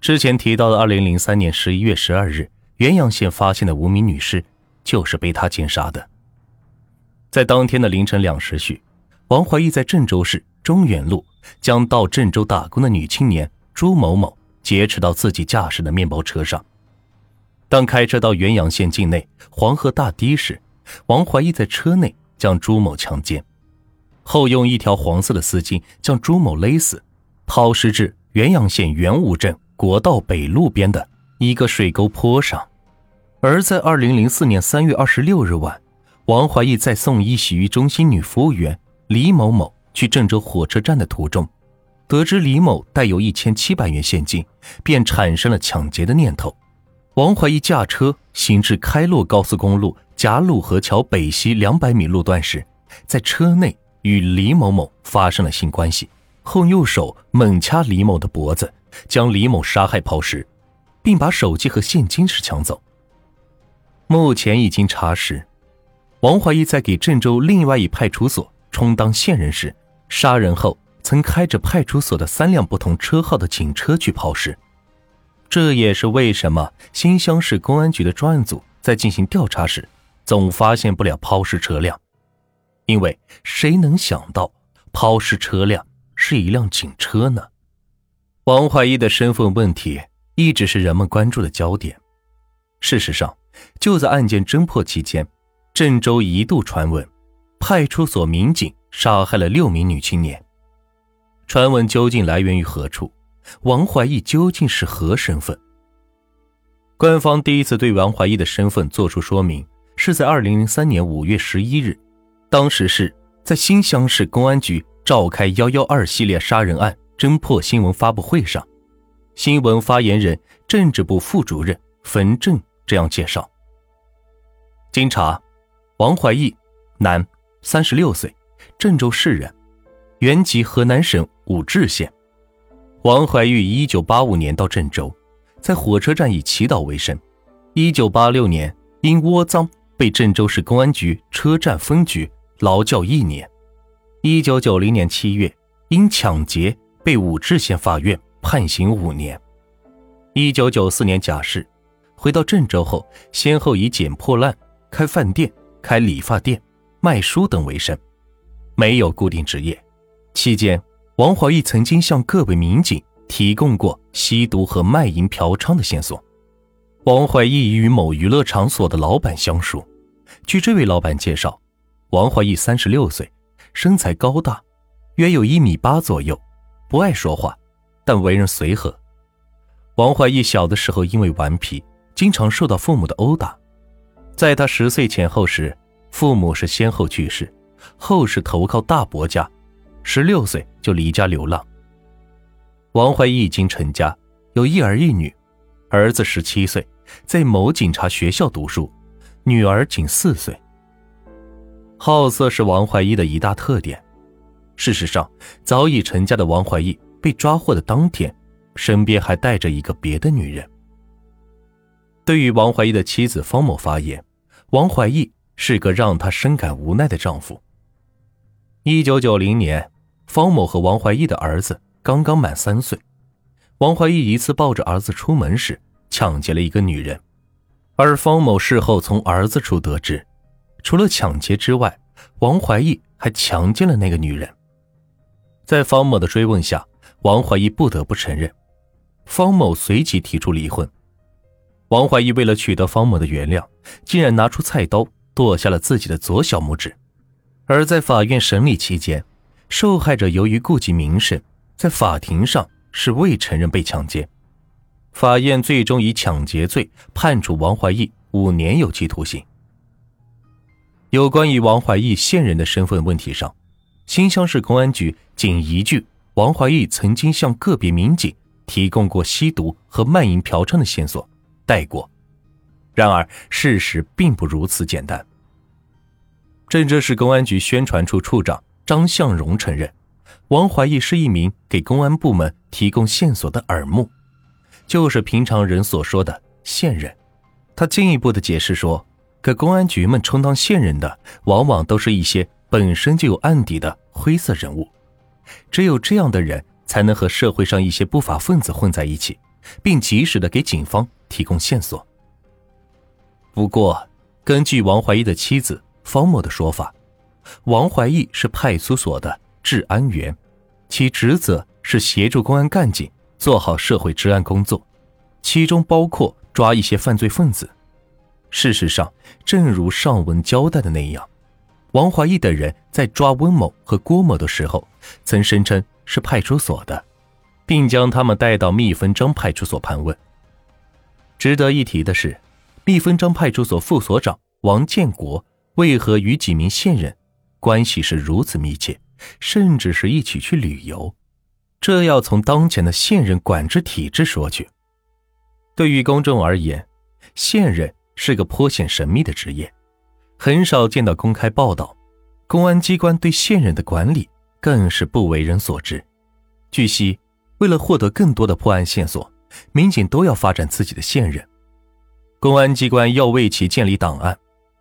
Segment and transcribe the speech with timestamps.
[0.00, 4.44] 之前提到的二零零三年十一月十二日原阳县发现的无名女尸，
[4.84, 6.08] 就是被他奸杀的。
[7.30, 8.80] 在当天的凌晨两时许，
[9.28, 11.24] 王怀义在郑州市中原路
[11.60, 16.64] 将到郑州打工的女青年朱某某劫持到自己驾驶的面包车上。
[17.68, 20.60] 当开车到原阳县境内黄河大堤时，
[21.06, 23.44] 王怀义在车内将朱某强奸，
[24.22, 27.02] 后用一条黄色的丝巾将朱某勒死，
[27.44, 31.08] 抛尸至原阳县元武镇国道北路边的
[31.38, 32.60] 一个水沟坡上。
[33.40, 35.80] 而在二零零四年三月二十六日晚。
[36.26, 41.48] 王怀义在送一洗浴中心女服务员李某某去郑州火车站的途中，
[42.06, 44.44] 得知李某带有一千七百元现金，
[44.82, 46.54] 便产生了抢劫的念头。
[47.14, 52.66] 王怀义驾车行至开洛高速公路贾鲁河桥北西两百米路段时，
[53.06, 56.10] 在车内与李某某发生了性关系，
[56.42, 58.70] 后右手猛掐李某的脖子，
[59.08, 60.46] 将李某杀害抛尸，
[61.02, 62.82] 并把手机和现金是抢走。
[64.06, 65.46] 目前已经查实。
[66.20, 69.74] 王怀义在给郑州另外一派出所充当线人时，
[70.08, 74.58] 杀人后曾开着派出所的三辆不同车号的警车去抛尸。
[75.48, 79.88] 这也是为什么新乡市公安局的专案组在进行调查时，
[80.24, 81.98] 总发现不了抛尸车辆，
[82.86, 84.50] 因为谁能想到
[84.92, 85.86] 抛尸车辆
[86.16, 87.42] 是一辆警车呢？
[88.48, 90.00] 王怀义的身份问题
[90.34, 91.94] 一直是人们关注的焦点。
[92.80, 93.36] 事实上，
[93.78, 95.28] 就在案件侦破期间。
[95.74, 97.06] 郑州一度传闻，
[97.60, 100.42] 派出所民警杀害了六名女青年。
[101.46, 103.12] 传闻究竟来源于何处？
[103.64, 105.54] 王怀义究竟是何身份？
[106.96, 109.62] 官方第一次对王怀义的身份作出说明，
[109.94, 111.94] 是在二零零三年五月十一日，
[112.48, 118.64] 当时是在新乡市公安局召开“幺幺二”系列杀人案侦破新闻发布会上，
[119.34, 120.38] 新闻发言人、
[120.68, 123.50] 政治部副主任冯正这样介绍：
[124.92, 125.38] 经查。
[125.96, 126.54] 王怀义，
[126.98, 127.26] 男，
[127.60, 128.32] 三十六岁，
[128.78, 129.52] 郑州市人，
[130.20, 132.08] 原籍河南省武陟县。
[133.02, 135.12] 王怀玉一九八五年到郑州，
[135.60, 137.18] 在火车站以祈祷为生。
[137.74, 142.30] 一九八六年因窝赃被郑州市公安局车站分局
[142.60, 143.50] 劳教一年。
[144.22, 145.52] 一九九零年七月
[145.88, 149.40] 因抢劫被武陟县法院判刑五年。
[150.34, 151.66] 一九九四年假释，
[152.16, 154.56] 回到郑州后，先后以捡破烂、
[154.90, 155.50] 开饭店。
[155.80, 156.60] 开理发店、
[157.00, 157.96] 卖书等为生，
[158.74, 159.80] 没有固定职业。
[160.34, 160.82] 期间，
[161.16, 166.22] 王怀义曾经向各位民警提供过吸毒和卖淫嫖娼的线索。
[167.04, 169.86] 王怀义与某娱乐场所的老板相熟。
[170.46, 171.58] 据这位老板介绍，
[172.10, 173.30] 王怀义三十六岁，
[173.72, 174.60] 身材高大，
[175.14, 176.38] 约有一米八左右，
[176.88, 177.56] 不爱说话，
[178.04, 178.98] 但为人随和。
[179.96, 181.84] 王怀义小的时候因为顽皮，
[182.14, 183.56] 经常受到父母的殴打。
[184.34, 185.76] 在他十岁前后时，
[186.10, 187.52] 父母是先后去世，
[187.98, 189.48] 后是投靠大伯家，
[190.02, 191.62] 十六岁就离家流浪。
[192.92, 194.16] 王怀义已经成家，
[194.54, 195.34] 有一儿一女，
[195.90, 196.86] 儿子十七岁，
[197.26, 198.90] 在某警察学校读书，
[199.44, 200.58] 女儿仅四岁。
[201.98, 204.02] 好色是王怀义的一大特点。
[204.78, 205.30] 事实上，
[205.62, 208.34] 早已成家的王怀义被抓获的当天，
[208.76, 210.66] 身边还带着一个别的女人。
[212.24, 214.24] 对于王怀义的妻子方某发言。
[214.72, 217.58] 王怀义是个让他深感无奈的丈夫。
[218.82, 219.90] 一九九零年，
[220.26, 222.98] 方某和王怀义的儿子刚刚满三岁。
[223.78, 225.80] 王怀义一次抱着儿子出门时，
[226.10, 227.18] 抢劫了一个女人，
[227.96, 230.22] 而方某事后从儿子处得知，
[230.82, 231.98] 除了抢劫之外，
[232.40, 234.46] 王怀义还强奸了那个女人。
[235.68, 236.82] 在方某的追问下，
[237.24, 238.50] 王怀义不得不承认，
[239.26, 240.90] 方某随即提出离婚。
[241.88, 243.62] 王怀义为了取得方某的原谅，
[244.02, 246.96] 竟然拿出菜刀剁下了自己的左小拇指。
[247.66, 249.22] 而在法院审理期间，
[249.68, 251.38] 受害者由于顾及名声，
[251.76, 254.26] 在法庭上是未承认被强奸。
[255.12, 259.44] 法院最终以抢劫罪判处王怀义五年有期徒刑。
[261.10, 263.54] 有关于王怀义现任的身份问题上，
[264.08, 268.34] 新乡市公安局仅一句王怀义曾经向个别民警
[268.64, 271.28] 提供过吸毒和卖淫嫖娼的线索。
[271.66, 272.10] 带过，
[272.94, 275.24] 然而事实并不如此简单。
[276.70, 279.92] 郑州市公安局宣传处处长张向荣承认，
[280.48, 284.10] 王怀义是一名给公安部门提供线索的耳目，
[284.86, 287.14] 就是平常人所说的线人。
[287.76, 289.06] 他进一步的解释说，
[289.42, 294.88] 给公安局们充当线人的，往往都是一些本身就有案底的灰色人物，
[295.70, 299.38] 只有这样的人才能和社会上一些不法分子混在一起，
[299.82, 302.06] 并及时的给警方提供线索。
[303.54, 304.08] 不过，
[304.44, 306.94] 根据王怀义的妻子方某的说法，
[307.64, 310.36] 王怀义是派出所的治安员，
[310.88, 314.86] 其职责是协助公安干警做好社会治安工作，
[315.42, 317.68] 其中包括抓一些犯罪分子。
[318.50, 319.12] 事实上，
[319.44, 321.28] 正如上文交代的那样，
[321.98, 324.86] 王怀义等人在抓温某和郭某的时候，
[325.24, 327.04] 曾声称是派出所的，
[327.66, 330.16] 并将他们带到蜜蜂张派出所盘问。
[331.38, 332.40] 值得一提的是，
[332.84, 337.16] 蜜蜂张派出所副所长王建国为何与几名线人
[337.58, 338.96] 关系是如此密切，
[339.40, 341.12] 甚至是一起去旅游？
[341.80, 344.68] 这要从当前的线人管制体制说去。
[345.74, 346.86] 对于公众而言，
[347.34, 347.92] 线人。
[348.20, 349.72] 是个颇显神秘的职业，
[350.38, 351.94] 很少见到公开报道。
[352.46, 354.26] 公安机关对线人的管理
[354.60, 356.02] 更是不为人所知。
[356.70, 357.18] 据悉，
[357.58, 359.30] 为了获得更多的破案线索，
[359.72, 361.46] 民警都要发展自己的线人。
[362.40, 364.38] 公安机关要为其建立档案，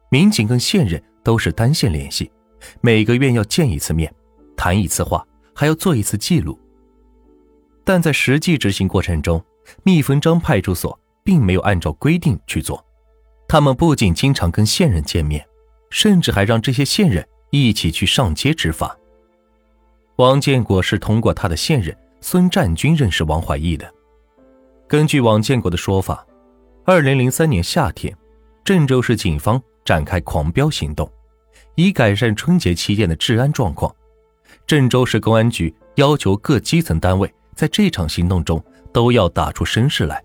[0.10, 2.32] 民警跟线人都是单线联系，
[2.80, 4.14] 每个月要见一次面，
[4.56, 6.58] 谈一次话，还要做一次记录。
[7.84, 9.44] 但在实际执行过程中，
[9.84, 12.86] 蜜蜂张派出所并没有按照规定去做。
[13.48, 15.47] 他们不仅经常跟线人见面，
[15.90, 18.98] 甚至还让这些线人一起去上街执法。
[20.18, 23.92] 王建国是通过他的线人孙占军认识王怀义的。
[24.88, 26.26] 根据王建国的说法，
[26.86, 28.16] 二零零三年夏天，
[28.64, 31.10] 郑州市警方展开狂飙行动，
[31.76, 33.94] 以改善春节期间的治安状况。
[34.66, 40.24] 郑州市公安局要求各基层单位在这场行动中都要打出声势来。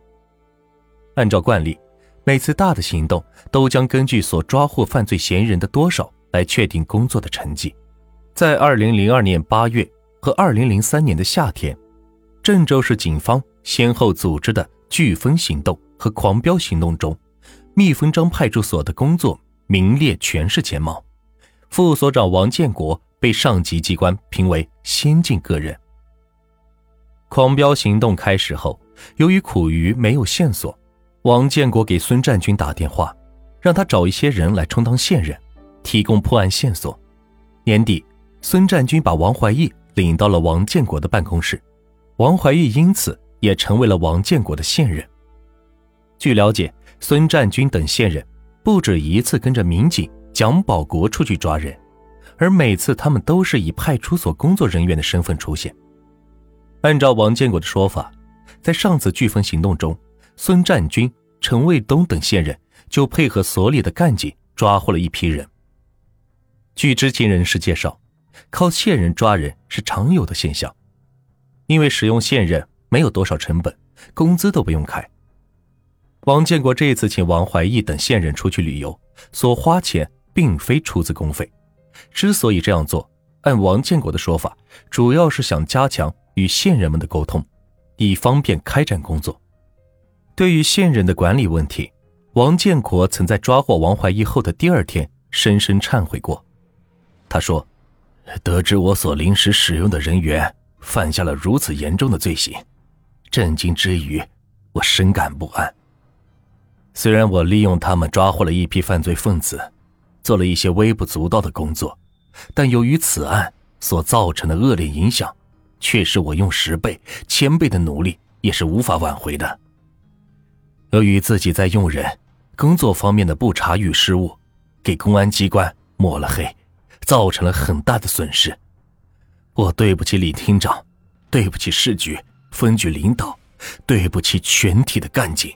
[1.16, 1.78] 按照惯例。
[2.24, 7.74] 每次大的行动都将根据所抓获犯罪嫌疑人的多少来确定工作的成绩。
[8.34, 9.86] 在二零零二年八月
[10.20, 11.76] 和二零零三年的夏天，
[12.42, 17.18] 郑州市警方先后组织的“飓风行动”和“狂飙行动”中，
[17.74, 21.04] 蜜蜂张派出所的工作名列全市前茅。
[21.70, 25.76] 副所长王建国被上级机关评为先进个人。
[27.28, 28.78] 狂飙行动开始后，
[29.16, 30.78] 由于苦于没有线索。
[31.22, 33.14] 王建国给孙占军打电话，
[33.60, 35.38] 让他找一些人来充当线人，
[35.84, 36.98] 提供破案线索。
[37.62, 38.04] 年底，
[38.40, 41.62] 孙占军把王怀义领到了王建国的办公室，
[42.16, 45.08] 王怀义因此也成为了王建国的线人。
[46.18, 48.26] 据了解，孙占军等线人
[48.64, 51.78] 不止一次跟着民警蒋保国出去抓人，
[52.36, 55.72] 而每次他们都是以派出所工作人员的身份出现。
[56.80, 58.10] 按照王建国的说法，
[58.60, 59.96] 在上次飓风行动中。
[60.36, 62.58] 孙占军、陈卫东等线人
[62.88, 65.46] 就配合所里的干警抓获了一批人。
[66.74, 68.00] 据知情人士介绍，
[68.48, 70.74] 靠线人抓人是常有的现象，
[71.66, 73.76] 因为使用线人没有多少成本，
[74.14, 75.06] 工资都不用开。
[76.22, 78.98] 王建国这次请王怀义等线人出去旅游，
[79.32, 81.52] 所花钱并非出自公费。
[82.10, 83.10] 之所以这样做，
[83.42, 84.56] 按王建国的说法，
[84.88, 87.44] 主要是想加强与线人们的沟通，
[87.96, 89.41] 以方便开展工作。
[90.34, 91.92] 对于线人的管理问题，
[92.32, 96.42] 王建国曾在抓获王怀义后的第二天深深忏悔过。
[97.28, 97.66] 他说
[98.42, 102.54] ：“得知我所临时使用的人员犯下了如此严重的罪行，
[103.30, 104.22] 震惊之余，
[104.72, 105.72] 我深感不安。
[106.94, 109.60] 虽然我利用他们抓获了一批犯罪分子，
[110.22, 111.98] 做了一些微不足道的工作，
[112.54, 115.34] 但由于此案所造成的恶劣影响，
[115.78, 119.60] 却是我用十倍、千倍的努力也是无法挽回的。”
[120.92, 122.06] 由于自己在用人、
[122.54, 124.36] 工作方面的不查与失误，
[124.82, 126.46] 给公安机关抹了黑，
[127.00, 128.54] 造成了很大的损失。
[129.54, 130.84] 我对不起李厅长，
[131.30, 132.18] 对不起市局、
[132.50, 133.38] 分局领导，
[133.86, 135.50] 对不起全体的干警。